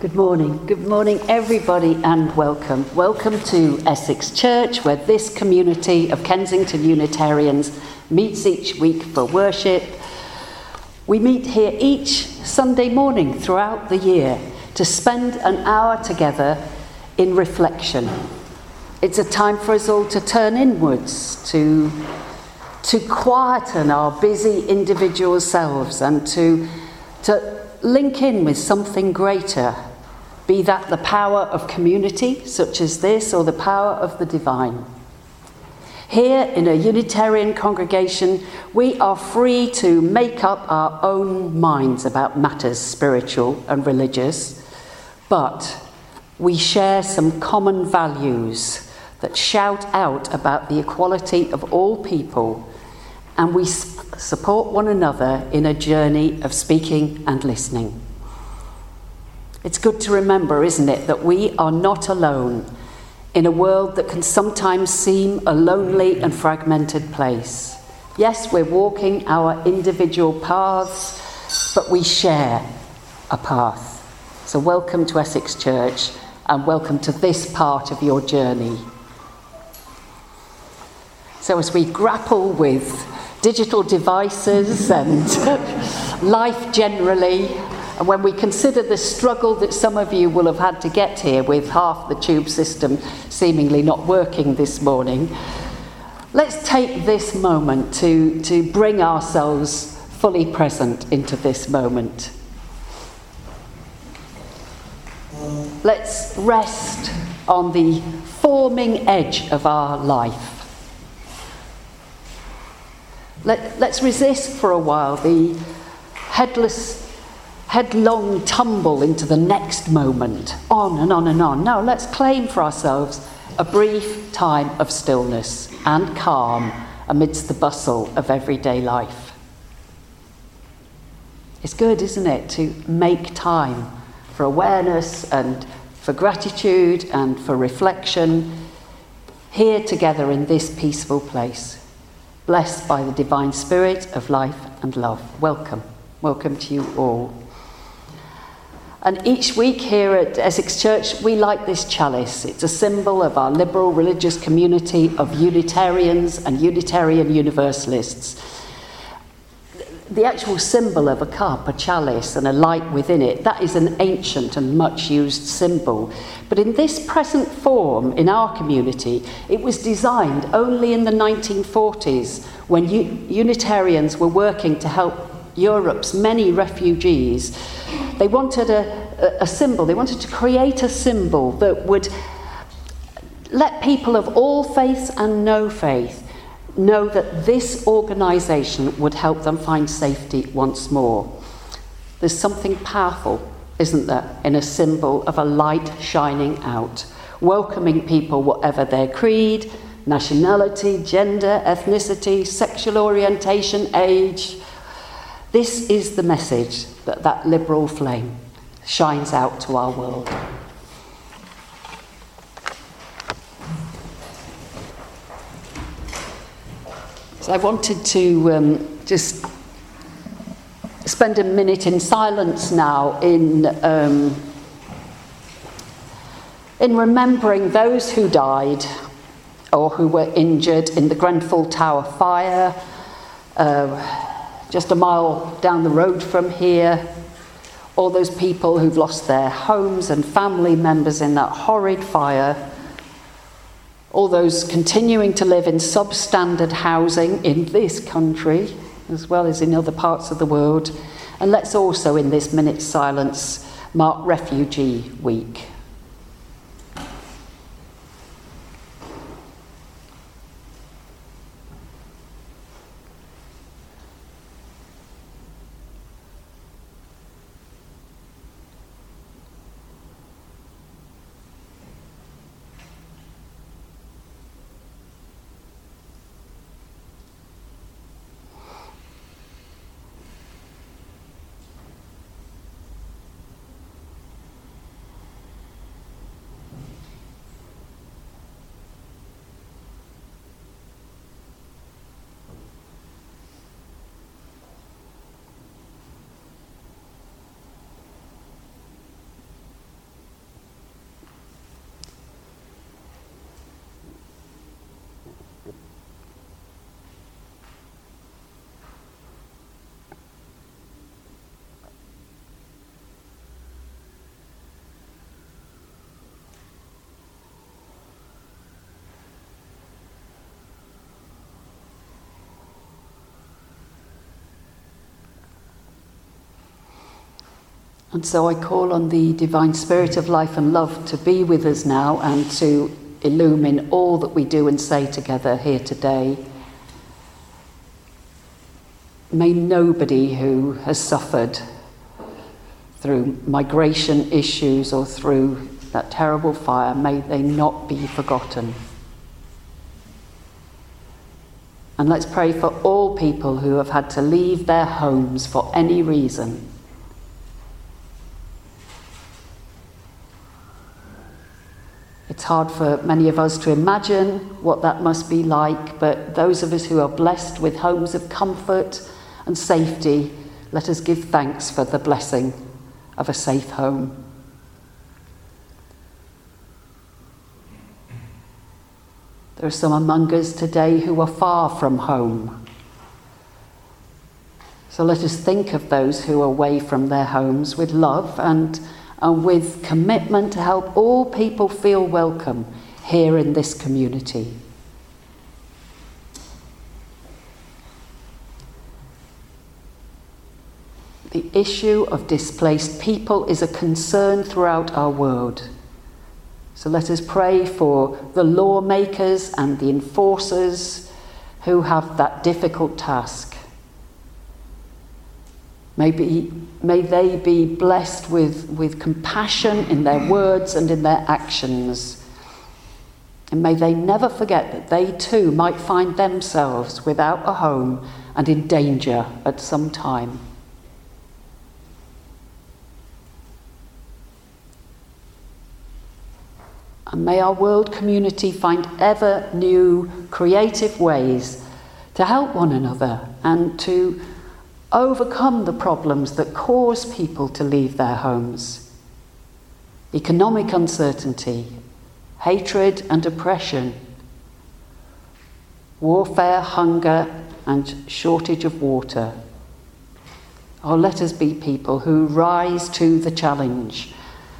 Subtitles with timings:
[0.00, 0.64] Good morning.
[0.64, 2.86] Good morning, everybody, and welcome.
[2.94, 7.76] Welcome to Essex Church, where this community of Kensington Unitarians
[8.08, 9.82] meets each week for worship.
[11.08, 14.38] We meet here each Sunday morning throughout the year
[14.74, 16.64] to spend an hour together
[17.16, 18.08] in reflection.
[19.02, 21.90] It's a time for us all to turn inwards, to,
[22.84, 26.68] to quieten our busy individual selves, and to,
[27.24, 29.74] to link in with something greater
[30.48, 34.82] be that the power of community, such as this, or the power of the divine.
[36.08, 42.38] Here in a Unitarian congregation, we are free to make up our own minds about
[42.38, 44.66] matters spiritual and religious,
[45.28, 45.84] but
[46.38, 52.66] we share some common values that shout out about the equality of all people,
[53.36, 58.07] and we support one another in a journey of speaking and listening.
[59.64, 62.64] It's good to remember, isn't it, that we are not alone
[63.34, 67.76] in a world that can sometimes seem a lonely and fragmented place.
[68.16, 72.64] Yes, we're walking our individual paths, but we share
[73.32, 73.96] a path.
[74.46, 76.10] So, welcome to Essex Church
[76.46, 78.78] and welcome to this part of your journey.
[81.40, 83.04] So, as we grapple with
[83.42, 85.26] digital devices and
[86.22, 87.48] life generally,
[87.98, 91.18] and when we consider the struggle that some of you will have had to get
[91.18, 92.96] here with half the tube system
[93.28, 95.28] seemingly not working this morning,
[96.32, 102.30] let's take this moment to, to bring ourselves fully present into this moment.
[105.82, 107.10] Let's rest
[107.48, 110.54] on the forming edge of our life.
[113.42, 115.58] Let, let's resist for a while the
[116.14, 117.07] headless
[117.68, 121.62] headlong tumble into the next moment, on and on and on.
[121.62, 126.72] No, let's claim for ourselves a brief time of stillness and calm
[127.08, 129.32] amidst the bustle of everyday life.
[131.62, 133.90] It's good, isn't it, to make time
[134.34, 135.66] for awareness and
[136.00, 138.50] for gratitude and for reflection
[139.50, 141.84] here together in this peaceful place,
[142.46, 145.20] blessed by the divine spirit of life and love.
[145.42, 145.82] Welcome.
[146.22, 147.47] Welcome to you all.
[149.02, 152.44] And each week here at Essex Church, we light this chalice.
[152.44, 158.42] It's a symbol of our liberal religious community of Unitarians and Unitarian Universalists.
[160.10, 163.76] The actual symbol of a cup, a chalice, and a light within it, that is
[163.76, 166.12] an ancient and much used symbol.
[166.48, 172.44] But in this present form in our community, it was designed only in the 1940s
[172.66, 177.56] when Unitarians were working to help Europe's many refugees
[178.18, 182.08] they wanted a, a, symbol, they wanted to create a symbol that would
[183.50, 186.24] let people of all faiths and no faith
[186.76, 191.40] know that this organisation would help them find safety once more.
[192.20, 193.40] There's something powerful,
[193.78, 197.06] isn't there, in a symbol of a light shining out,
[197.40, 199.70] welcoming people, whatever their creed,
[200.06, 204.56] nationality, gender, ethnicity, sexual orientation, age.
[205.52, 208.36] This is the message that that liberal flame
[208.84, 210.28] shines out to our world.
[217.40, 219.46] So I wanted to um, just
[221.06, 224.36] spend a minute in silence now in, um,
[226.78, 228.84] in remembering those who died
[229.72, 232.74] or who were injured in the Grenfell Tower fire.
[233.56, 234.27] Uh,
[234.70, 237.06] just a mile down the road from here,
[237.96, 242.70] all those people who've lost their homes and family members in that horrid fire,
[244.12, 248.74] all those continuing to live in substandard housing in this country
[249.10, 250.90] as well as in other parts of the world.
[251.40, 253.64] And let's also, in this minute's silence,
[253.94, 255.66] mark Refugee Week.
[328.12, 331.66] And so I call on the divine spirit of life and love to be with
[331.66, 332.90] us now and to
[333.22, 336.38] illumine all that we do and say together here today.
[339.30, 341.58] May nobody who has suffered
[343.00, 348.74] through migration issues or through that terrible fire, may they not be forgotten.
[351.98, 356.02] And let's pray for all people who have had to leave their homes for any
[356.02, 356.67] reason.
[362.48, 366.72] Hard for many of us to imagine what that must be like, but those of
[366.72, 369.06] us who are blessed with homes of comfort
[369.44, 370.32] and safety,
[370.72, 372.54] let us give thanks for the blessing
[373.18, 374.24] of a safe home.
[379.56, 382.66] There are some among us today who are far from home.
[384.88, 388.80] So let us think of those who are away from their homes with love and,
[389.20, 392.64] and with commitment to help all people feel welcome
[393.04, 394.54] here in this community.
[401.30, 405.68] The issue of displaced people is a concern throughout our world.
[406.74, 411.12] So let us pray for the lawmakers and the enforcers
[411.64, 413.57] who have that difficult task.
[415.98, 422.24] Maybe, may they be blessed with, with compassion in their words and in their actions.
[423.50, 428.48] And may they never forget that they too might find themselves without a home and
[428.48, 430.38] in danger at some time.
[437.08, 441.64] And may our world community find ever new creative ways
[442.14, 444.20] to help one another and to
[444.92, 448.90] overcome the problems that cause people to leave their homes.
[450.14, 451.66] Economic uncertainty,
[452.40, 453.92] hatred and oppression,
[456.00, 459.34] warfare, hunger, and shortage of water.
[460.82, 464.14] Oh, let us be people who rise to the challenge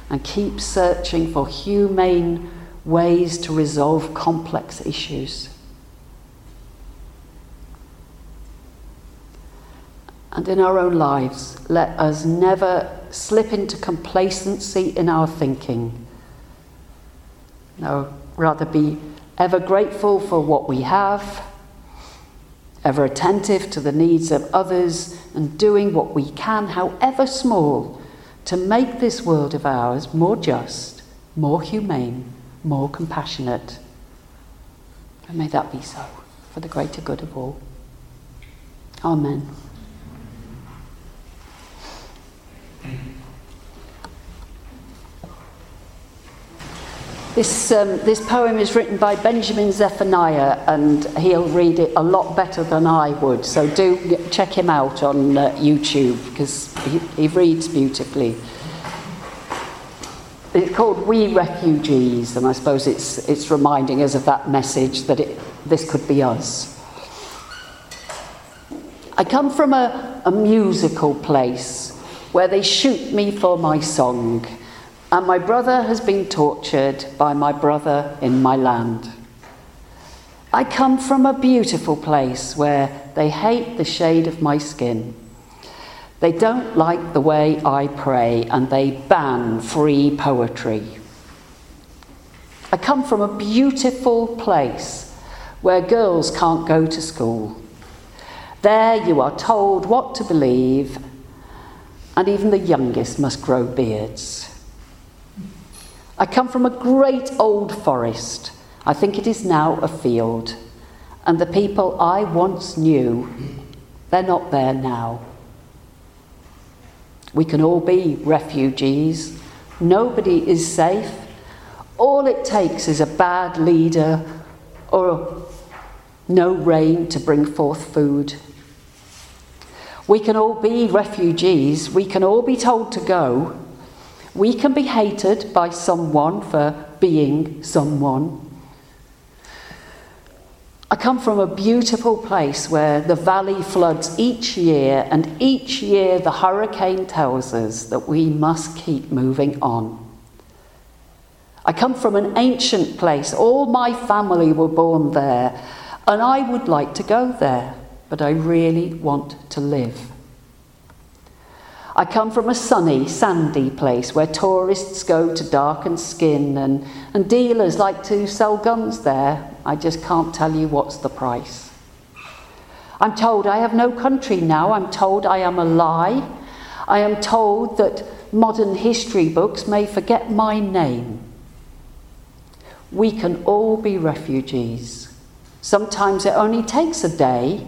[0.09, 2.51] and keep searching for humane
[2.85, 5.49] ways to resolve complex issues.
[10.31, 16.05] And in our own lives, let us never slip into complacency in our thinking.
[17.77, 18.97] No, rather be
[19.37, 21.43] ever grateful for what we have,
[22.83, 28.01] ever attentive to the needs of others, and doing what we can, however small,
[28.45, 31.01] to make this world of ours more just,
[31.35, 32.33] more humane,
[32.63, 33.79] more compassionate.
[35.27, 36.05] And may that be so
[36.51, 37.59] for the greater good of all.
[39.03, 39.47] Amen.
[47.35, 52.35] This, um, this poem is written by Benjamin Zephaniah, and he'll read it a lot
[52.35, 53.45] better than I would.
[53.45, 58.35] So do check him out on uh, YouTube because he, he reads beautifully.
[60.53, 65.19] It's called We Refugees, and I suppose it's, it's reminding us of that message that
[65.19, 66.77] it, this could be us.
[69.17, 71.98] I come from a, a musical place
[72.31, 74.45] where they shoot me for my song
[75.11, 79.11] and my brother has been tortured by my brother in my land.
[80.53, 85.15] I come from a beautiful place where they hate the shade of my skin.
[86.19, 90.83] They don't like the way I pray and they ban free poetry.
[92.71, 95.11] I come from a beautiful place
[95.61, 97.59] where girls can't go to school.
[98.61, 100.99] There you are told what to believe,
[102.19, 104.61] and even the youngest must grow beards.
[106.17, 108.51] I come from a great old forest.
[108.85, 110.53] I think it is now a field.
[111.25, 113.33] And the people I once knew,
[114.09, 115.21] they're not there now.
[117.33, 119.41] We can all be refugees.
[119.79, 121.13] Nobody is safe.
[121.97, 124.25] All it takes is a bad leader
[124.91, 125.47] or
[126.27, 128.33] no rain to bring forth food.
[130.09, 131.91] We can all be refugees.
[131.91, 133.55] We can all be told to go.
[134.33, 138.41] We can be hated by someone for being someone.
[140.89, 146.17] I come from a beautiful place where the valley floods each year, and each year
[146.17, 150.03] the hurricane tells us that we must keep moving on.
[151.63, 153.31] I come from an ancient place.
[153.31, 155.63] All my family were born there,
[156.07, 157.75] and I would like to go there,
[158.09, 160.11] but I really want to live.
[161.95, 167.29] I come from a sunny, sandy place where tourists go to darken skin and, and
[167.29, 169.53] dealers like to sell guns there.
[169.65, 171.71] I just can't tell you what's the price.
[173.01, 174.73] I'm told I have no country now.
[174.73, 176.27] I'm told I am a lie.
[176.87, 181.19] I am told that modern history books may forget my name.
[182.91, 185.13] We can all be refugees.
[185.61, 187.67] Sometimes it only takes a day.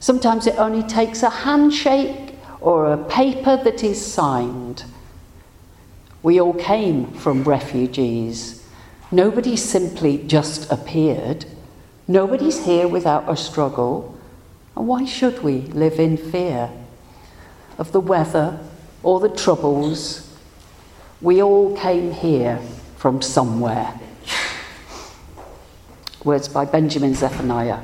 [0.00, 4.84] Sometimes it only takes a handshake or a paper that is signed.
[6.22, 8.66] We all came from refugees.
[9.10, 11.46] Nobody simply just appeared.
[12.06, 14.18] Nobody's here without a struggle.
[14.76, 16.70] And why should we live in fear
[17.78, 18.58] of the weather
[19.02, 20.36] or the troubles?
[21.20, 22.60] We all came here
[22.96, 23.98] from somewhere.
[26.24, 27.80] Words by Benjamin Zephaniah.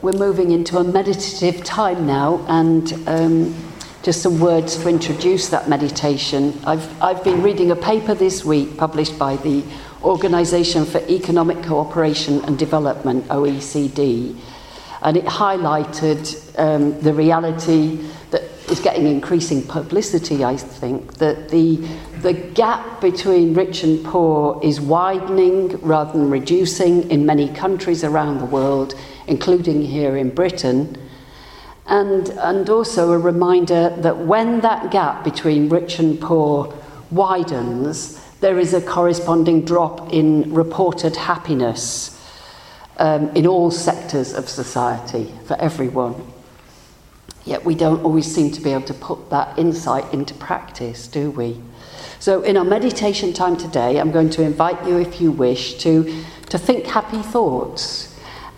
[0.00, 3.54] We're moving into a meditative time now, and um,
[4.02, 6.56] just some words to introduce that meditation.
[6.64, 9.64] I've, I've been reading a paper this week published by the
[10.04, 14.38] Organisation for Economic Cooperation and Development, OECD,
[15.02, 17.96] and it highlighted um, the reality
[18.30, 21.76] that is getting increasing publicity, I think, that the,
[22.20, 28.38] the gap between rich and poor is widening rather than reducing in many countries around
[28.38, 28.94] the world
[29.28, 30.96] including here in Britain.
[31.86, 36.74] And, and also a reminder that when that gap between rich and poor
[37.10, 42.14] widens, there is a corresponding drop in reported happiness
[42.98, 46.14] um, in all sectors of society for everyone.
[47.44, 51.30] Yet we don't always seem to be able to put that insight into practice, do
[51.30, 51.60] we?
[52.20, 56.24] So, in our meditation time today, I'm going to invite you, if you wish, to,
[56.48, 58.07] to think happy thoughts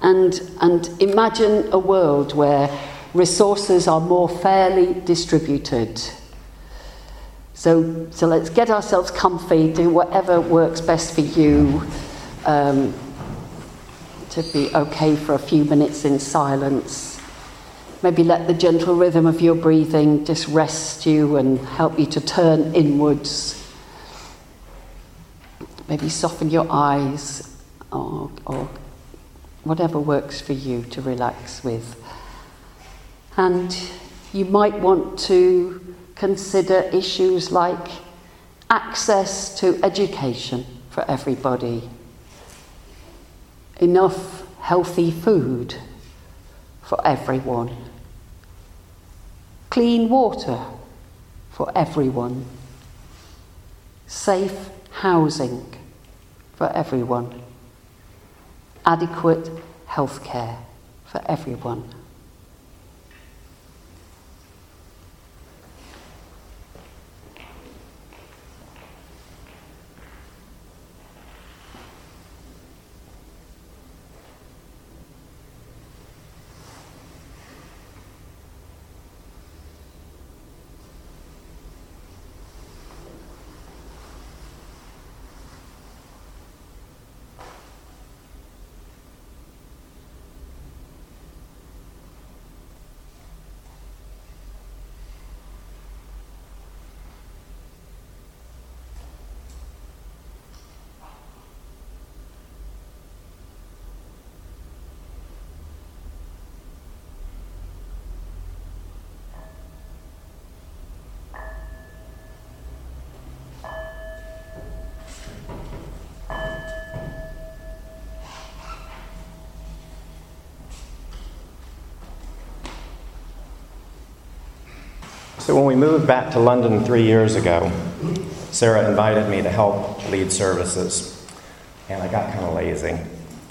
[0.02, 2.71] and, and imagine a world where
[3.14, 6.00] resources are more fairly distributed.
[7.54, 11.83] So, so let's get ourselves comfy, do whatever works best for you.
[12.47, 12.95] Um,
[14.30, 17.21] to be okay for a few minutes in silence.
[18.02, 22.21] Maybe let the gentle rhythm of your breathing just rest you and help you to
[22.21, 23.57] turn inwards.
[25.88, 27.57] Maybe soften your eyes
[27.92, 28.71] or, or
[29.64, 31.97] whatever works for you to relax with.
[33.37, 33.76] And
[34.33, 37.88] you might want to consider issues like
[38.69, 41.88] access to education for everybody,
[43.81, 45.75] enough healthy food
[46.83, 47.76] for everyone,
[49.71, 50.61] clean water
[51.50, 52.45] for everyone,
[54.07, 55.75] safe housing
[56.57, 57.43] for everyone
[58.87, 59.50] adequate
[59.87, 60.56] health care
[61.04, 61.84] for everyone.
[125.50, 127.73] So, when we moved back to London three years ago,
[128.52, 131.26] Sarah invited me to help lead services.
[131.88, 132.97] And I got kind of lazy.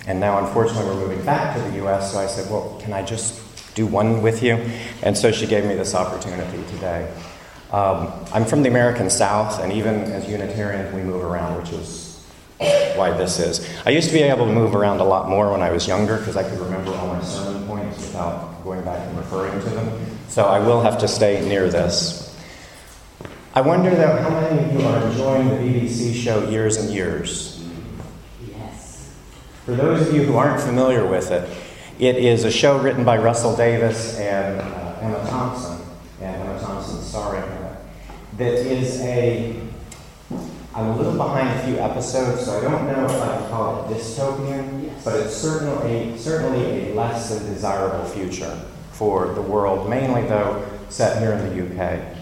[0.08, 3.04] And now, unfortunately, we're moving back to the US, so I said, Well, can I
[3.04, 3.42] just
[3.76, 4.54] do one with you?
[5.04, 7.14] And so she gave me this opportunity today.
[7.70, 12.26] Um, I'm from the American South, and even as Unitarians, we move around, which is
[12.96, 13.70] why this is.
[13.86, 16.18] I used to be able to move around a lot more when I was younger
[16.18, 17.59] because I could remember all my sermon
[17.90, 21.70] points without going back and referring to them so I will have to stay near
[21.70, 22.26] this.
[23.56, 27.66] I wonder, though, how many of you are enjoying the BBC show Years and Years?
[28.48, 29.12] Yes.
[29.66, 31.50] For those of you who aren't familiar with it,
[31.98, 35.82] it is a show written by Russell Davies and uh, Emma Thompson,
[36.22, 37.78] and Emma Thompson starring in it,
[38.38, 39.60] that is a,
[40.76, 43.84] I'm a little behind a few episodes, so I don't know if I can call
[43.84, 44.79] it dystopian.
[45.04, 48.60] But it's certainly, certainly a less than desirable future
[48.92, 52.16] for the world, mainly though set here in the UK.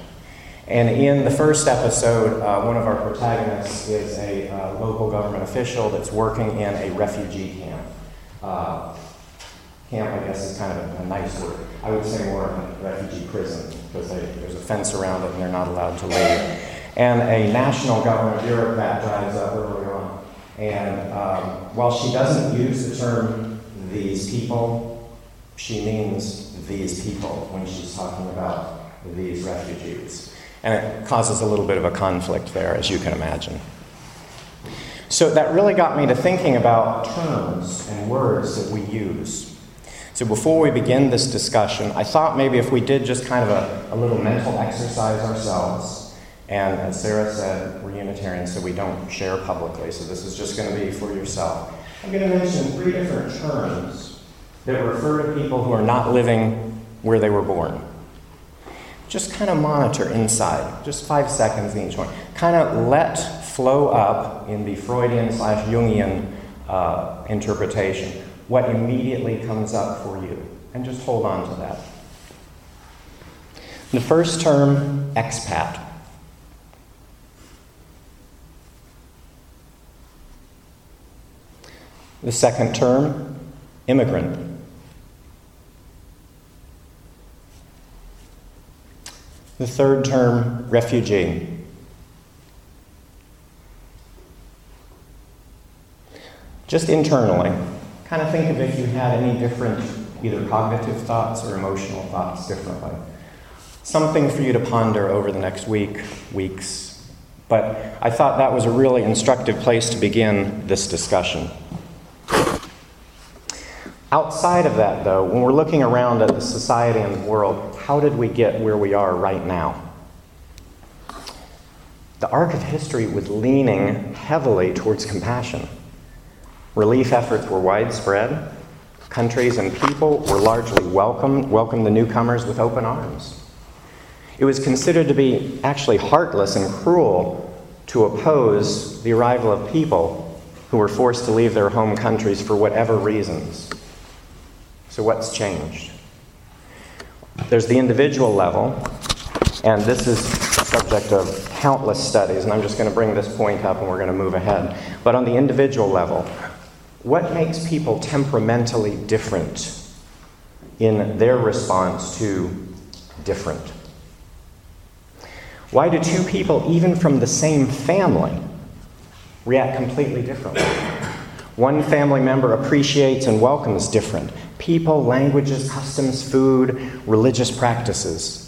[0.67, 5.43] And in the first episode, uh, one of our protagonists is a uh, local government
[5.43, 7.87] official that's working in a refugee camp.
[8.43, 8.93] Uh,
[9.89, 11.57] camp, I guess, is kind of a, a, nice word.
[11.83, 15.41] I would say more of a refugee prison because there's a fence around it and
[15.41, 16.17] they're not allowed to leave.
[16.97, 19.86] And a national government bureaucrat drives up early on.
[20.57, 21.43] And um,
[21.75, 23.59] while she doesn't use the term
[23.91, 25.11] these people,
[25.55, 28.81] she means these people when she's talking about
[29.15, 30.35] these refugees.
[30.63, 33.59] And it causes a little bit of a conflict there, as you can imagine.
[35.09, 39.55] So that really got me to thinking about terms and words that we use.
[40.13, 43.51] So before we begin this discussion, I thought maybe if we did just kind of
[43.51, 46.06] a, a little mental exercise ourselves,
[46.49, 50.57] and as Sarah said, we're Unitarians, so we don't share publicly, so this is just
[50.57, 51.73] going to be for yourself.
[52.03, 54.23] I'm going to mention three different terms
[54.65, 57.81] that refer to people who are not living where they were born
[59.09, 62.09] just kind of monitor inside, just five seconds in each one.
[62.35, 66.31] Kind of let flow up in the Freudian slash Jungian
[66.67, 71.79] uh, interpretation what immediately comes up for you, and just hold on to that.
[73.91, 75.83] The first term, expat.
[82.23, 83.39] The second term,
[83.87, 84.59] immigrant.
[89.59, 91.47] The third term, refugee.
[96.67, 97.51] Just internally,
[98.05, 99.79] kind of think of if you had any different,
[100.21, 102.91] either cognitive thoughts or emotional thoughts differently.
[103.83, 106.01] Something for you to ponder over the next week,
[106.33, 107.09] weeks.
[107.47, 111.49] But I thought that was a really instructive place to begin this discussion.
[114.09, 117.99] Outside of that, though, when we're looking around at the society and the world, how
[117.99, 119.83] did we get where we are right now?
[122.21, 125.67] The arc of history was leaning heavily towards compassion.
[126.73, 128.49] Relief efforts were widespread.
[129.09, 133.43] Countries and people were largely welcomed, welcomed the newcomers with open arms.
[134.39, 137.43] It was considered to be actually heartless and cruel
[137.87, 140.41] to oppose the arrival of people
[140.71, 143.69] who were forced to leave their home countries for whatever reasons.
[144.97, 145.91] So, what's changed?
[147.49, 148.73] There's the individual level,
[149.63, 153.31] and this is the subject of countless studies, and I'm just going to bring this
[153.37, 154.75] point up and we're going to move ahead.
[155.03, 156.23] But on the individual level,
[157.03, 159.87] what makes people temperamentally different
[160.79, 162.49] in their response to
[163.23, 163.61] different?
[165.69, 168.35] Why do two people, even from the same family,
[169.45, 170.63] react completely differently?
[171.55, 176.75] One family member appreciates and welcomes different people, languages, customs, food,
[177.07, 178.43] religious practices.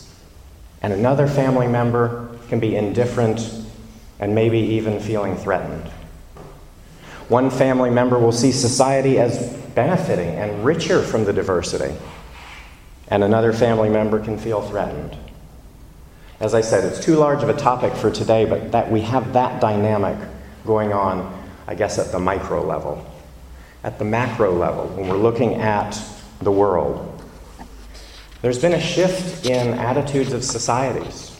[0.81, 3.51] And another family member can be indifferent
[4.19, 5.85] and maybe even feeling threatened.
[7.27, 11.95] One family member will see society as benefiting and richer from the diversity,
[13.07, 15.15] and another family member can feel threatened.
[16.39, 19.33] As I said, it's too large of a topic for today, but that we have
[19.33, 20.17] that dynamic
[20.65, 23.05] going on, I guess, at the micro level
[23.83, 25.99] at the macro level, when we're looking at
[26.41, 27.21] the world.
[28.41, 31.37] There's been a shift in attitudes of societies.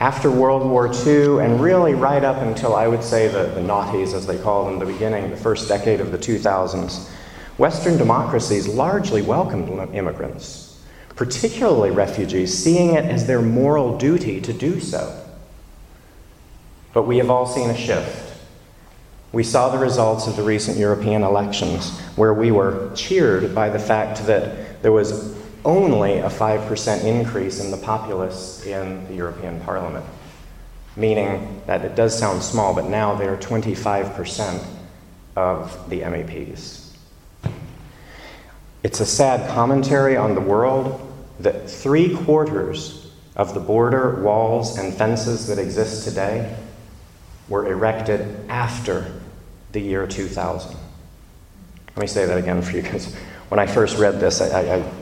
[0.00, 4.14] After World War II, and really right up until I would say the, the noughties,
[4.14, 7.08] as they call them, the beginning, the first decade of the 2000s,
[7.58, 10.82] Western democracies largely welcomed immigrants,
[11.14, 15.22] particularly refugees, seeing it as their moral duty to do so.
[16.94, 18.21] But we have all seen a shift.
[19.32, 23.78] We saw the results of the recent European elections, where we were cheered by the
[23.78, 30.04] fact that there was only a 5% increase in the populace in the European Parliament,
[30.96, 34.62] meaning that it does sound small, but now they are 25%
[35.34, 36.94] of the MEPs.
[38.82, 41.00] It's a sad commentary on the world
[41.40, 46.54] that three quarters of the border walls and fences that exist today
[47.48, 49.21] were erected after
[49.72, 50.76] the year 2000.
[51.94, 53.14] Let me say that again for you because
[53.48, 54.92] when I first read this, I, I, I,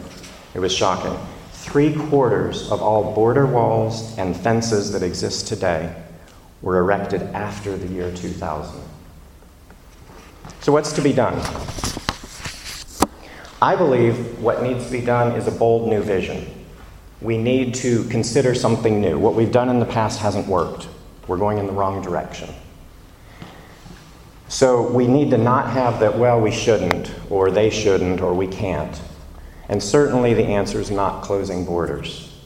[0.55, 1.17] it was shocking.
[1.53, 5.95] Three quarters of all border walls and fences that exist today
[6.63, 8.83] were erected after the year 2000.
[10.61, 11.35] So, what's to be done?
[13.63, 16.47] I believe what needs to be done is a bold new vision.
[17.21, 19.19] We need to consider something new.
[19.19, 20.89] What we've done in the past hasn't worked.
[21.27, 22.49] We're going in the wrong direction.
[24.51, 28.49] So we need to not have that, well, we shouldn't, or they shouldn't, or we
[28.49, 29.01] can't.
[29.69, 32.37] And certainly the answer is not closing borders.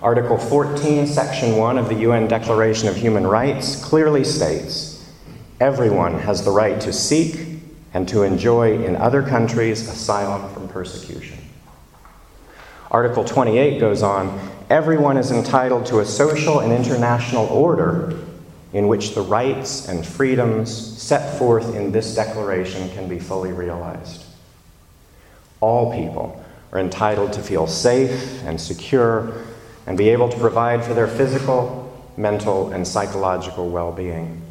[0.00, 5.12] Article 14, Section 1 of the UN Declaration of Human Rights clearly states
[5.60, 7.60] everyone has the right to seek
[7.92, 11.36] and to enjoy in other countries asylum from persecution.
[12.90, 18.25] Article 28 goes on everyone is entitled to a social and international order
[18.76, 24.22] in which the rights and freedoms set forth in this declaration can be fully realized.
[25.60, 29.32] All people are entitled to feel safe and secure
[29.86, 34.42] and be able to provide for their physical, mental, and psychological well being.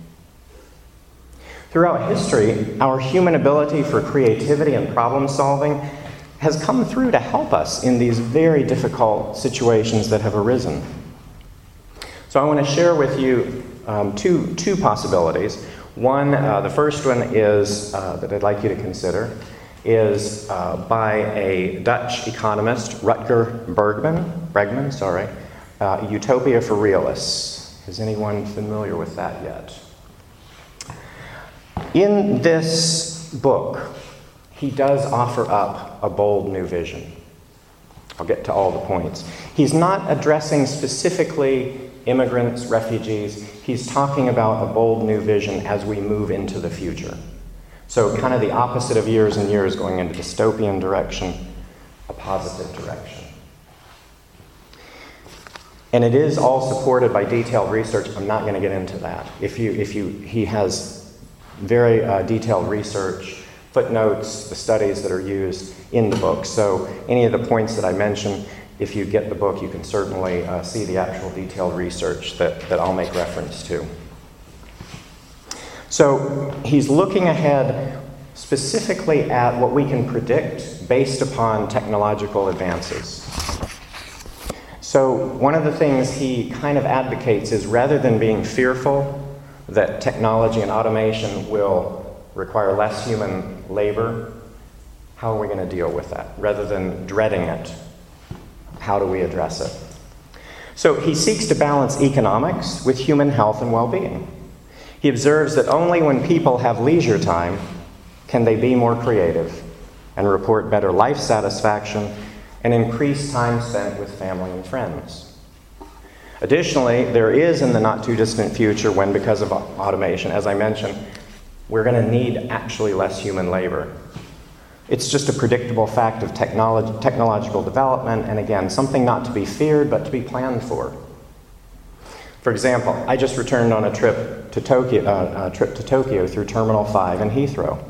[1.70, 5.78] Throughout history, our human ability for creativity and problem solving
[6.40, 10.82] has come through to help us in these very difficult situations that have arisen.
[12.30, 15.64] So, I want to share with you um, two, two possibilities.
[15.96, 19.38] One, uh, the first one is uh, that I'd like you to consider
[19.86, 25.28] is uh, by a Dutch economist, Rutger Bergman, Bregman, sorry,
[25.80, 27.88] uh, Utopia for Realists.
[27.88, 29.80] Is anyone familiar with that yet?
[31.94, 33.96] In this book,
[34.52, 37.12] he does offer up a bold new vision.
[38.18, 39.24] I'll get to all the points.
[39.56, 43.44] He's not addressing specifically immigrants, refugees.
[43.64, 47.18] He's talking about a bold new vision as we move into the future.
[47.88, 51.34] So, kind of the opposite of years and years going into a dystopian direction,
[52.10, 53.24] a positive direction.
[55.94, 58.10] And it is all supported by detailed research.
[58.18, 59.32] I'm not going to get into that.
[59.40, 61.18] If you, if you, he has
[61.60, 63.38] very uh, detailed research,
[63.72, 66.46] footnotes, the studies that are used in the book.
[66.46, 68.46] So, any of the points that I mentioned,
[68.80, 72.62] if you get the book, you can certainly uh, see the actual detailed research that,
[72.70, 73.86] that I'll make reference to.
[75.90, 78.02] So he's looking ahead
[78.34, 83.24] specifically at what we can predict based upon technological advances.
[84.82, 89.22] So, one of the things he kind of advocates is rather than being fearful
[89.68, 94.34] that technology and automation will require less human labor,
[95.16, 96.30] how are we going to deal with that?
[96.38, 97.74] Rather than dreading it,
[98.86, 99.72] how do we address it?
[100.76, 104.28] So he seeks to balance economics with human health and well being.
[105.02, 107.58] He observes that only when people have leisure time
[108.28, 109.64] can they be more creative
[110.16, 112.14] and report better life satisfaction
[112.64, 115.38] and increase time spent with family and friends.
[116.42, 120.54] Additionally, there is in the not too distant future when, because of automation, as I
[120.54, 120.98] mentioned,
[121.70, 123.92] we're going to need actually less human labor.
[124.88, 129.46] It's just a predictable fact of technology, technological development, and again, something not to be
[129.46, 130.96] feared but to be planned for.
[132.42, 136.46] For example, I just returned on a trip to Tokyo, uh, trip to Tokyo through
[136.46, 137.84] Terminal 5 in Heathrow.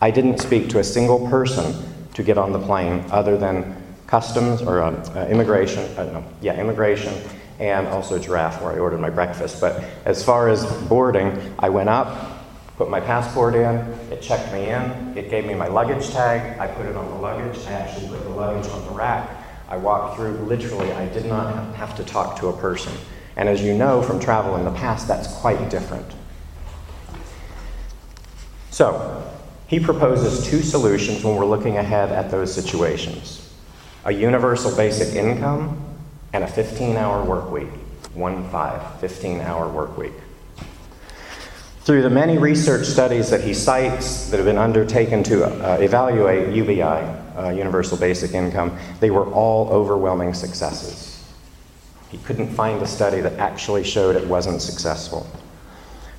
[0.00, 1.74] I didn't speak to a single person
[2.14, 3.76] to get on the plane other than
[4.06, 7.12] customs or uh, uh, immigration, uh, no, yeah, immigration,
[7.58, 9.60] and also Giraffe, where I ordered my breakfast.
[9.60, 12.35] But as far as boarding, I went up,
[12.76, 13.76] put my passport in,
[14.10, 17.16] it checked me in, it gave me my luggage tag, I put it on the
[17.16, 19.44] luggage, I actually put the luggage on the rack.
[19.68, 22.92] I walked through, literally, I did not have to talk to a person.
[23.36, 26.06] And as you know from travel in the past, that's quite different.
[28.70, 29.32] So,
[29.66, 33.42] he proposes two solutions when we're looking ahead at those situations
[34.04, 35.84] a universal basic income
[36.32, 37.72] and a 15 hour work week.
[38.14, 40.12] One five, 15 hour work week.
[41.86, 46.52] Through the many research studies that he cites that have been undertaken to uh, evaluate
[46.52, 51.24] UBI, uh, Universal Basic Income, they were all overwhelming successes.
[52.08, 55.28] He couldn't find a study that actually showed it wasn't successful.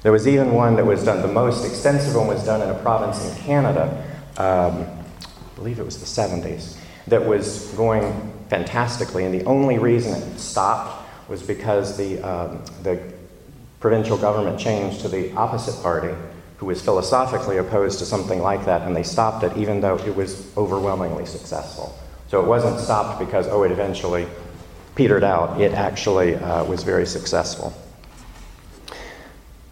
[0.04, 2.80] There was even one that was done, the most extensive one was done in a
[2.80, 4.06] province in Canada,
[4.38, 6.78] um, I believe it was the 70s,
[7.08, 13.17] that was going fantastically, and the only reason it stopped was because the, um, the
[13.80, 16.14] provincial government changed to the opposite party,
[16.58, 20.16] who was philosophically opposed to something like that, and they stopped it even though it
[20.16, 21.98] was overwhelmingly successful.
[22.28, 24.28] So it wasn't stopped because, oh, it eventually
[24.96, 25.62] petered out.
[25.62, 27.74] It actually uh, was very successful.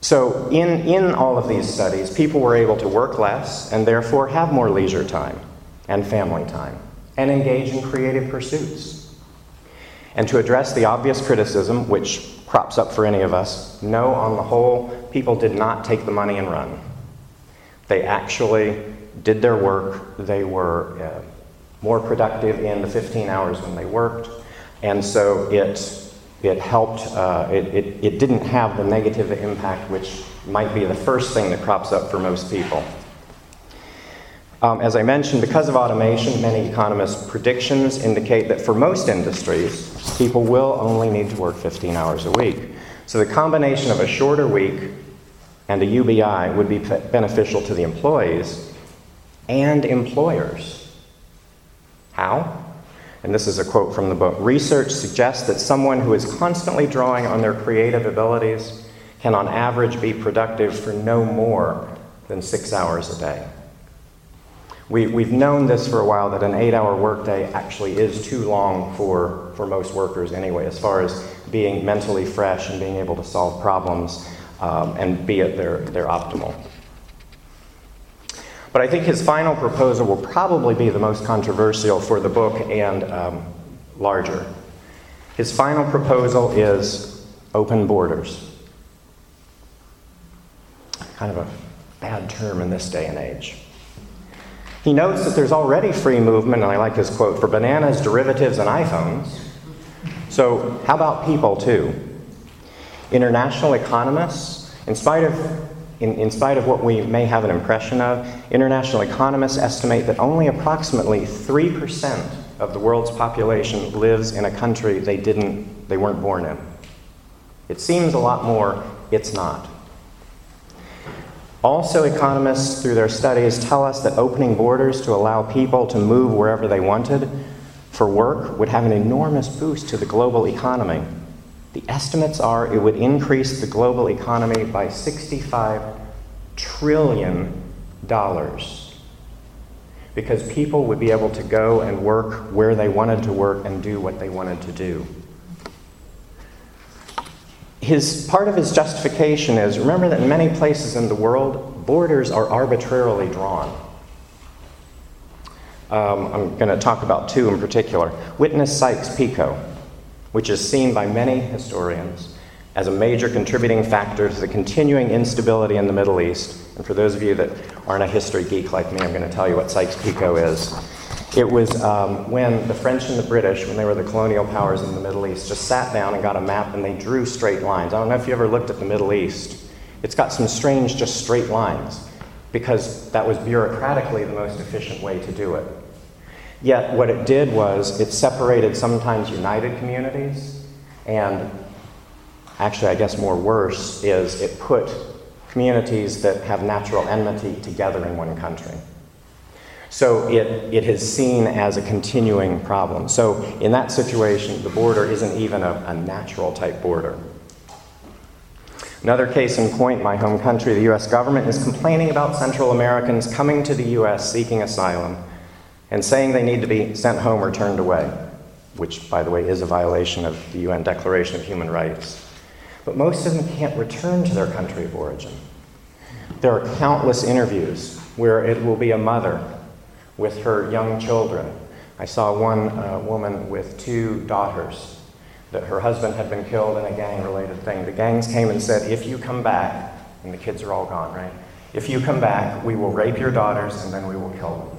[0.02, 4.28] So, in, in all of these studies, people were able to work less and therefore
[4.28, 5.40] have more leisure time
[5.88, 6.78] and family time
[7.18, 9.16] and engage in creative pursuits.
[10.14, 13.82] And to address the obvious criticism, which crops up for any of us.
[13.82, 16.80] No, on the whole, people did not take the money and run.
[17.90, 18.82] They actually
[19.24, 20.16] did their work.
[20.18, 21.22] They were uh,
[21.82, 24.30] more productive in the 15 hours when they worked.
[24.84, 26.02] And so it
[26.44, 30.96] it helped, uh, it, it, it didn't have the negative impact which might be the
[30.96, 32.82] first thing that crops up for most people.
[34.62, 39.95] Um, as I mentioned, because of automation, many economists' predictions indicate that for most industries,
[40.18, 42.58] people will only need to work 15 hours a week.
[43.06, 44.92] So the combination of a shorter week
[45.68, 48.74] and a UBI would be beneficial to the employees
[49.48, 50.82] and employers.
[52.14, 52.64] How?
[53.24, 56.88] And this is a quote from the book Research suggests that someone who is constantly
[56.88, 58.88] drawing on their creative abilities
[59.20, 63.48] can, on average, be productive for no more than six hours a day.
[64.90, 68.48] We, we've known this for a while that an eight hour workday actually is too
[68.48, 73.16] long for, for most workers, anyway, as far as being mentally fresh and being able
[73.16, 74.28] to solve problems
[74.60, 76.54] um, and be at their, their optimal.
[78.72, 82.60] But I think his final proposal will probably be the most controversial for the book
[82.70, 83.46] and um,
[83.98, 84.54] larger.
[85.38, 88.52] His final proposal is open borders.
[91.16, 91.52] Kind of a
[92.02, 93.58] bad term in this day and age.
[94.86, 98.60] He notes that there's already free movement, and I like his quote, for bananas, derivatives,
[98.60, 99.36] and iPhones.
[100.30, 101.92] So, how about people, too?
[103.12, 105.72] International economists, in spite of
[106.02, 110.20] in, in, spite of what we may have an impression of, international economists estimate that
[110.20, 116.22] only approximately 3% of the world's population lives in a country they didn't they weren't
[116.22, 116.58] born in.
[117.70, 119.68] It seems a lot more, it's not.
[121.66, 126.32] Also, economists, through their studies, tell us that opening borders to allow people to move
[126.32, 127.28] wherever they wanted
[127.90, 131.04] for work would have an enormous boost to the global economy.
[131.74, 136.00] The estimates are it would increase the global economy by $65
[136.56, 137.52] trillion
[140.14, 143.82] because people would be able to go and work where they wanted to work and
[143.82, 145.04] do what they wanted to do
[147.86, 152.32] his, part of his justification is remember that in many places in the world, borders
[152.32, 153.70] are arbitrarily drawn.
[155.92, 158.12] Um, I'm going to talk about two in particular.
[158.40, 159.56] Witness Sykes Picot,
[160.32, 162.36] which is seen by many historians
[162.74, 166.76] as a major contributing factor to the continuing instability in the Middle East.
[166.78, 167.52] And for those of you that
[167.88, 170.74] aren't a history geek like me, I'm going to tell you what Sykes Picot is.
[171.36, 174.82] It was um, when the French and the British, when they were the colonial powers
[174.82, 177.62] in the Middle East, just sat down and got a map and they drew straight
[177.62, 177.94] lines.
[177.94, 179.66] I don't know if you ever looked at the Middle East.
[180.02, 182.08] It's got some strange, just straight lines
[182.54, 185.68] because that was bureaucratically the most efficient way to do it.
[186.62, 190.66] Yet, what it did was it separated sometimes united communities,
[191.06, 191.52] and
[192.58, 194.90] actually, I guess more worse is it put
[195.50, 198.76] communities that have natural enmity together in one country.
[199.90, 203.08] So it, it is seen as a continuing problem.
[203.08, 207.18] So in that situation, the border isn't even a, a natural type border.
[209.04, 213.32] Another case in point, my home country, the US government is complaining about Central Americans
[213.32, 215.16] coming to the US seeking asylum
[215.92, 218.06] and saying they need to be sent home or turned away,
[218.78, 222.28] which, by the way, is a violation of the UN Declaration of Human Rights.
[222.84, 225.34] But most of them can't return to their country of origin.
[226.42, 229.55] There are countless interviews where it will be a mother
[230.18, 231.54] with her young children.
[231.98, 235.02] I saw one uh, woman with two daughters
[235.52, 237.86] that her husband had been killed in a gang related thing.
[237.86, 241.14] The gangs came and said, If you come back, and the kids are all gone,
[241.14, 241.32] right?
[241.74, 244.78] If you come back, we will rape your daughters and then we will kill them.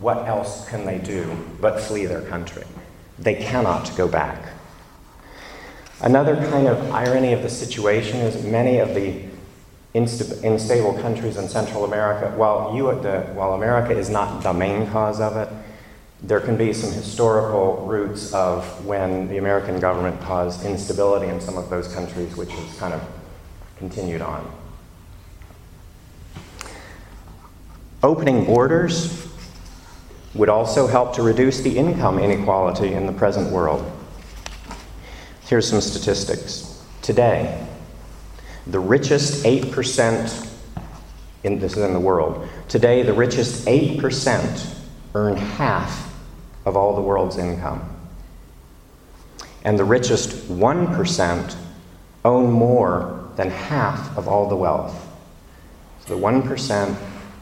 [0.00, 2.64] What else can they do but flee their country?
[3.18, 4.52] They cannot go back.
[6.00, 9.22] Another kind of irony of the situation is many of the
[9.94, 15.20] unstable countries in Central America, while, you, the, while America is not the main cause
[15.20, 15.48] of it,
[16.22, 21.56] there can be some historical roots of when the American government caused instability in some
[21.56, 23.02] of those countries, which has kind of
[23.78, 24.48] continued on.
[28.02, 29.28] Opening borders
[30.34, 33.90] would also help to reduce the income inequality in the present world.
[35.46, 36.82] Here's some statistics.
[37.02, 37.66] Today,
[38.66, 40.48] the richest 8%
[41.42, 42.48] in this is in the world.
[42.68, 44.76] Today, the richest 8%
[45.14, 46.14] earn half
[46.64, 47.82] of all the world's income.
[49.64, 51.56] And the richest 1%
[52.24, 55.06] own more than half of all the wealth.
[56.06, 56.96] So the 1%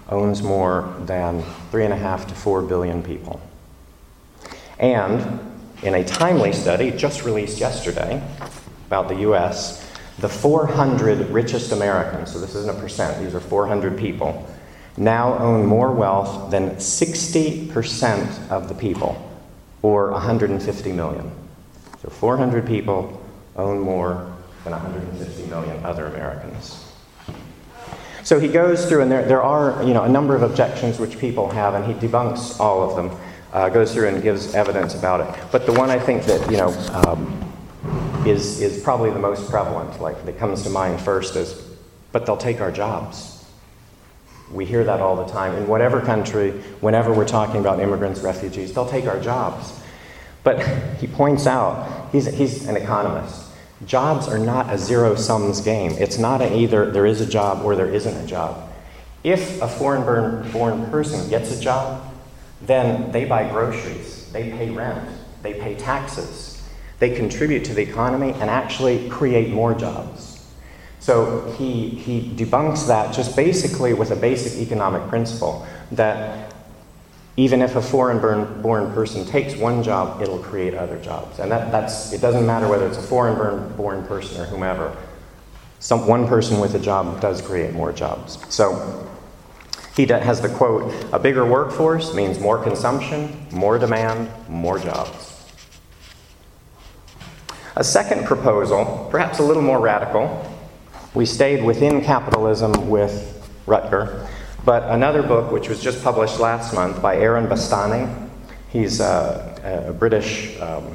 [0.09, 3.40] owns more than 3.5 to 4 billion people.
[4.78, 5.40] And
[5.83, 8.22] in a timely study just released yesterday
[8.87, 9.88] about the US,
[10.18, 14.48] the 400 richest Americans, so this isn't a percent, these are 400 people,
[14.96, 19.16] now own more wealth than 60% of the people,
[19.83, 21.31] or 150 million.
[22.02, 23.22] So 400 people
[23.57, 24.33] own more
[24.64, 26.85] than 150 million other Americans.
[28.24, 31.18] So he goes through, and there, there are you know, a number of objections which
[31.18, 33.18] people have, and he debunks all of them,
[33.52, 35.48] uh, goes through and gives evidence about it.
[35.50, 37.47] But the one I think that you know, um,
[38.28, 41.62] is, is probably the most prevalent, like that comes to mind first, is
[42.12, 43.44] but they'll take our jobs.
[44.50, 45.54] We hear that all the time.
[45.56, 49.78] In whatever country, whenever we're talking about immigrants, refugees, they'll take our jobs.
[50.42, 50.64] But
[50.98, 53.44] he points out, he's, he's an economist.
[53.84, 55.92] Jobs are not a zero sums game.
[55.92, 58.72] It's not an either there is a job or there isn't a job.
[59.22, 62.02] If a foreign born person gets a job,
[62.62, 65.08] then they buy groceries, they pay rent,
[65.42, 66.47] they pay taxes,
[66.98, 70.46] they contribute to the economy and actually create more jobs.
[71.00, 76.52] So he, he debunks that just basically with a basic economic principle that
[77.37, 78.18] even if a foreign
[78.62, 81.38] born person takes one job, it'll create other jobs.
[81.38, 84.96] And that, that's, it doesn't matter whether it's a foreign born person or whomever.
[85.78, 88.38] Some, one person with a job does create more jobs.
[88.52, 89.08] So
[89.96, 95.27] he has the quote A bigger workforce means more consumption, more demand, more jobs.
[97.78, 100.44] A second proposal, perhaps a little more radical,
[101.14, 103.34] we stayed within capitalism with
[103.66, 104.28] Rutger
[104.68, 108.28] but another book, which was just published last month by Aaron Bastani,
[108.68, 110.94] he's a, a British um,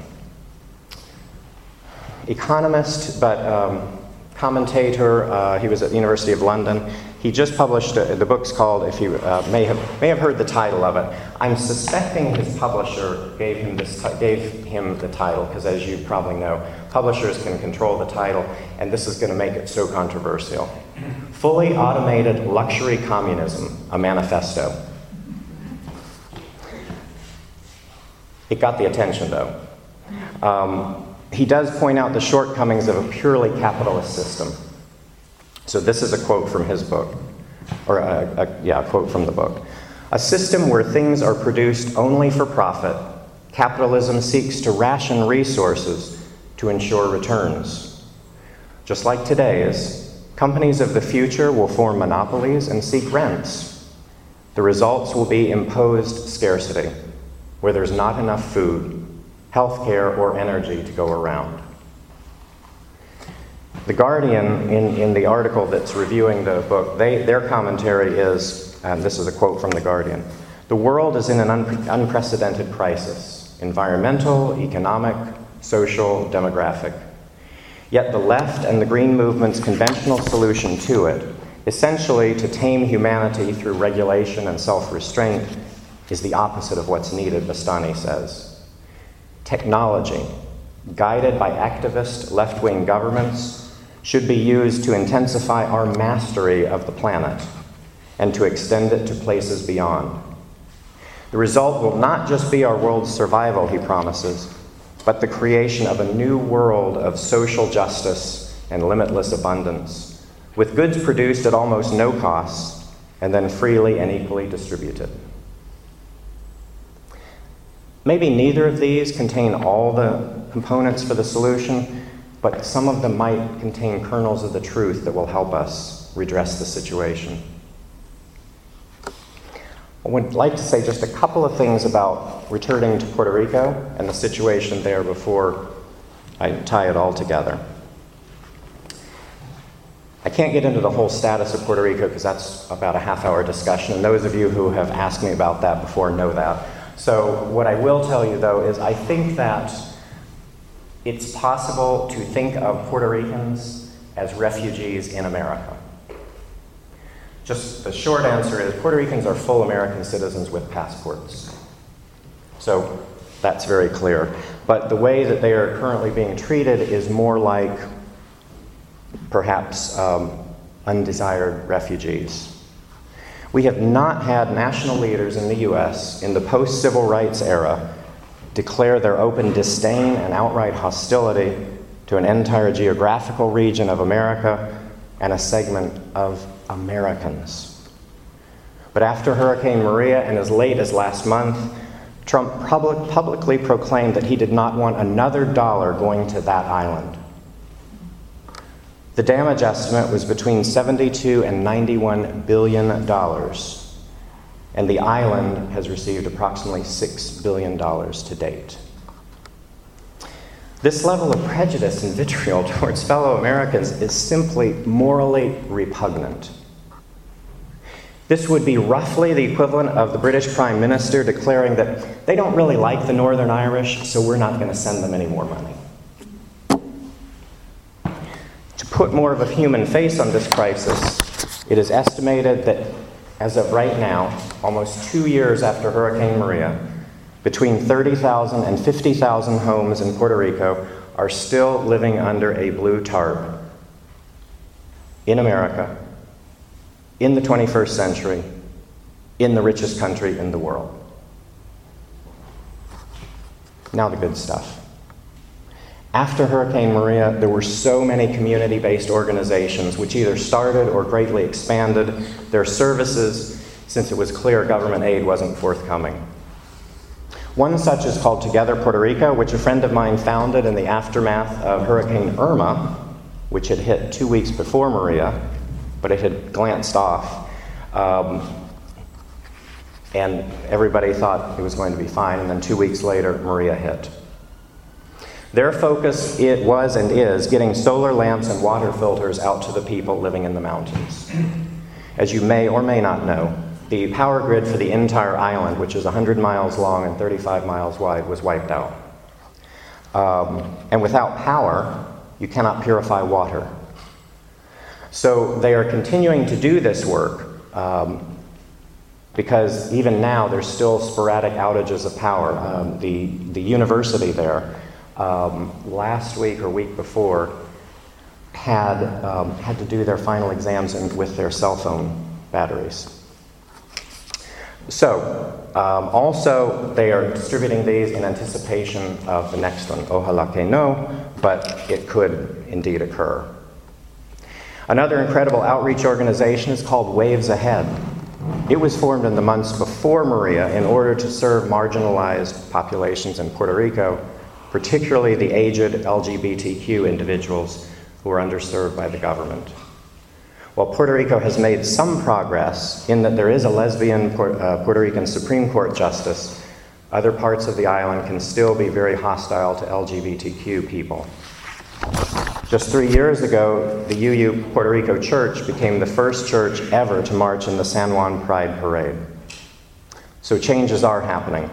[2.28, 3.98] economist, but um,
[4.36, 5.24] commentator.
[5.24, 6.88] Uh, he was at the University of London.
[7.24, 10.38] He just published a, the book's called, if you uh, may have may have heard
[10.38, 11.20] the title of it.
[11.40, 16.36] I'm suspecting his publisher gave him this gave him the title because, as you probably
[16.36, 18.44] know, publishers can control the title,
[18.78, 20.66] and this is going to make it so controversial.
[21.32, 24.86] Fully Automated Luxury Communism, a Manifesto.
[28.50, 29.62] It got the attention, though.
[30.42, 34.52] Um, he does point out the shortcomings of a purely capitalist system.
[35.66, 37.16] So, this is a quote from his book,
[37.88, 39.66] or a, a, yeah, a quote from the book.
[40.12, 42.96] A system where things are produced only for profit,
[43.52, 48.06] capitalism seeks to ration resources to ensure returns.
[48.86, 50.04] Just like today's,
[50.36, 53.88] Companies of the future will form monopolies and seek rents.
[54.56, 56.90] The results will be imposed scarcity,
[57.62, 59.06] where there's not enough food,
[59.52, 61.62] health care, or energy to go around.
[63.86, 69.04] The Guardian, in, in the article that's reviewing the book, they, their commentary is, and
[69.04, 70.24] this is a quote from The Guardian
[70.70, 75.16] the world is in an un- unprecedented crisis environmental, economic,
[75.62, 77.00] social, demographic.
[77.92, 81.36] Yet the left and the Green Movement's conventional solution to it,
[81.68, 85.48] essentially to tame humanity through regulation and self restraint,
[86.10, 88.60] is the opposite of what's needed, Bastani says.
[89.44, 90.26] Technology,
[90.96, 93.63] guided by activist left wing governments,
[94.04, 97.42] should be used to intensify our mastery of the planet
[98.20, 100.22] and to extend it to places beyond.
[101.32, 104.54] The result will not just be our world's survival, he promises,
[105.04, 111.02] but the creation of a new world of social justice and limitless abundance, with goods
[111.04, 112.86] produced at almost no cost
[113.20, 115.10] and then freely and equally distributed.
[118.06, 122.03] Maybe neither of these contain all the components for the solution,
[122.44, 126.60] but some of them might contain kernels of the truth that will help us redress
[126.60, 127.42] the situation.
[130.06, 133.90] I would like to say just a couple of things about returning to Puerto Rico
[133.98, 135.70] and the situation there before
[136.42, 137.58] I tie it all together.
[140.26, 143.24] I can't get into the whole status of Puerto Rico because that's about a half
[143.24, 146.66] hour discussion, and those of you who have asked me about that before know that.
[147.00, 149.72] So, what I will tell you though is I think that
[151.06, 155.78] it's possible to think of Puerto Ricans as refugees in America.
[157.44, 161.54] Just the short answer is Puerto Ricans are full American citizens with passports.
[162.60, 163.06] So
[163.42, 164.34] that's very clear.
[164.66, 167.78] But the way that they are currently being treated is more like
[169.30, 170.32] perhaps um,
[170.86, 172.50] undesired refugees.
[173.52, 176.24] We have not had national leaders in the U.S.
[176.24, 177.94] in the post civil rights era
[178.54, 181.56] declare their open disdain and outright hostility
[182.08, 184.80] to an entire geographical region of America
[185.20, 187.90] and a segment of Americans.
[188.94, 191.74] But after Hurricane Maria and as late as last month,
[192.26, 197.18] Trump public, publicly proclaimed that he did not want another dollar going to that island.
[199.16, 203.83] The damage estimate was between 72 and 91 billion dollars,
[204.76, 208.78] and the island has received approximately 6 billion dollars to date.
[210.82, 216.52] This level of prejudice and vitriol towards fellow Americans is simply morally repugnant.
[218.28, 222.56] This would be roughly the equivalent of the British Prime Minister declaring that they don't
[222.56, 225.74] really like the Northern Irish, so we're not going to send them any more money.
[228.78, 232.88] To put more of a human face on this crisis, it is estimated that
[233.40, 236.80] as of right now, almost two years after Hurricane Maria,
[237.44, 243.62] between 30,000 and 50,000 homes in Puerto Rico are still living under a blue tarp
[245.26, 245.98] in America,
[247.20, 248.44] in the 21st century,
[249.40, 251.00] in the richest country in the world.
[253.94, 254.83] Now, the good stuff.
[256.14, 261.44] After Hurricane Maria, there were so many community based organizations which either started or greatly
[261.44, 262.08] expanded
[262.52, 266.14] their services since it was clear government aid wasn't forthcoming.
[267.56, 270.86] One such is called Together Puerto Rico, which a friend of mine founded in the
[270.86, 273.16] aftermath of Hurricane Irma,
[273.50, 275.50] which had hit two weeks before Maria,
[276.02, 277.50] but it had glanced off.
[277.94, 278.42] Um,
[280.14, 283.76] and everybody thought it was going to be fine, and then two weeks later, Maria
[283.76, 284.10] hit.
[285.54, 289.82] Their focus it was and is getting solar lamps and water filters out to the
[289.82, 291.32] people living in the mountains.
[292.18, 293.56] As you may or may not know,
[293.90, 298.00] the power grid for the entire island, which is 100 miles long and 35 miles
[298.00, 298.94] wide, was wiped out.
[300.16, 302.04] Um, and without power,
[302.40, 303.68] you cannot purify water.
[305.12, 308.38] So they are continuing to do this work um,
[309.36, 312.58] because even now there's still sporadic outages of power.
[312.58, 314.80] Um, the, the university there,
[315.18, 317.60] um, last week or week before,
[318.54, 323.20] had, um, had to do their final exams with their cell phone batteries.
[324.90, 330.00] So, um, also, they are distributing these in anticipation of the next one.
[330.06, 331.10] Ojalá que no,
[331.42, 333.50] but it could indeed occur.
[334.90, 337.86] Another incredible outreach organization is called Waves Ahead.
[338.70, 343.50] It was formed in the months before Maria in order to serve marginalized populations in
[343.52, 344.20] Puerto Rico,
[344.74, 347.88] particularly the aged LGBTQ individuals
[348.24, 349.70] who are underserved by the government.
[350.74, 355.00] While Puerto Rico has made some progress in that there is a lesbian uh, Puerto
[355.00, 356.66] Rican Supreme Court justice,
[357.12, 361.28] other parts of the island can still be very hostile to LGBTQ people.
[362.68, 367.34] Just three years ago, the UU Puerto Rico Church became the first church ever to
[367.36, 369.18] march in the San Juan Pride Parade.
[370.42, 371.70] So changes are happening.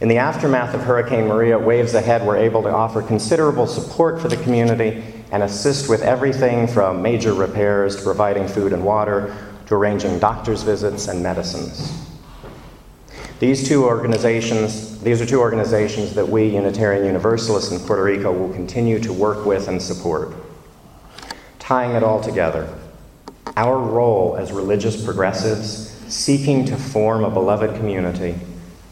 [0.00, 4.28] In the aftermath of Hurricane Maria, Waves Ahead were able to offer considerable support for
[4.28, 9.36] the community and assist with everything from major repairs to providing food and water
[9.66, 12.06] to arranging doctor's visits and medicines.
[13.40, 18.52] These two organizations, these are two organizations that we Unitarian Universalists in Puerto Rico will
[18.52, 20.32] continue to work with and support.
[21.58, 22.72] Tying it all together,
[23.56, 28.36] our role as religious progressives seeking to form a beloved community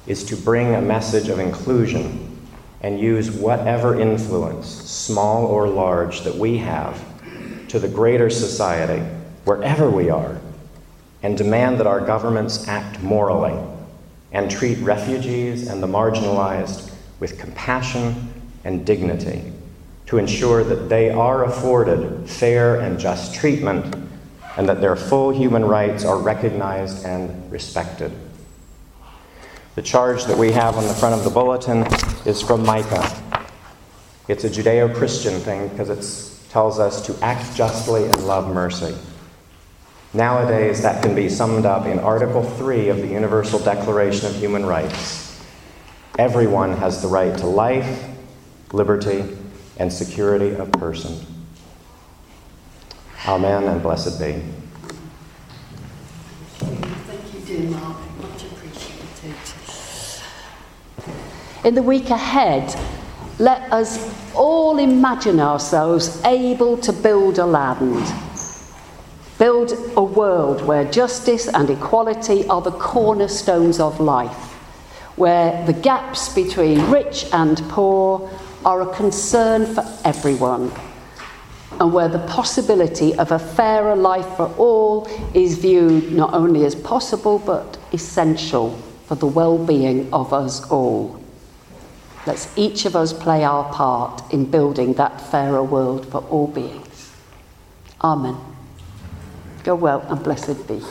[0.07, 2.39] is to bring a message of inclusion
[2.81, 7.03] and use whatever influence, small or large, that we have
[7.69, 9.03] to the greater society,
[9.45, 10.41] wherever we are,
[11.23, 13.59] and demand that our governments act morally
[14.33, 18.33] and treat refugees and the marginalized with compassion
[18.65, 19.53] and dignity
[20.07, 23.97] to ensure that they are afforded fair and just treatment
[24.57, 28.13] and that their full human rights are recognized and respected.
[29.77, 31.87] The charge that we have on the front of the bulletin
[32.25, 33.23] is from Micah.
[34.27, 38.97] It's a Judeo Christian thing because it tells us to act justly and love mercy.
[40.15, 44.65] Nowadays, that can be summed up in Article 3 of the Universal Declaration of Human
[44.65, 45.45] Rights.
[46.19, 48.09] Everyone has the right to life,
[48.73, 49.25] liberty,
[49.77, 51.19] and security of person.
[53.27, 54.43] Amen and blessed be.
[56.57, 57.99] Thank you, dear Mark.
[58.23, 58.97] Much appreciated.
[61.67, 62.73] In the week ahead,
[63.41, 63.99] let us
[64.37, 68.07] all imagine ourselves able to build a land.
[69.37, 74.53] Build a world where justice and equality are the cornerstones of life,
[75.17, 78.31] where the gaps between rich and poor
[78.65, 80.71] are a concern for everyone,
[81.81, 86.77] and where the possibility of a fairer life for all is viewed not only as
[86.77, 88.71] possible but essential
[89.07, 91.21] for the well being of us all.
[92.27, 97.13] Let's each of us play our part in building that fairer world for all beings.
[98.03, 98.37] Amen.
[99.63, 100.83] Go well and blessed be.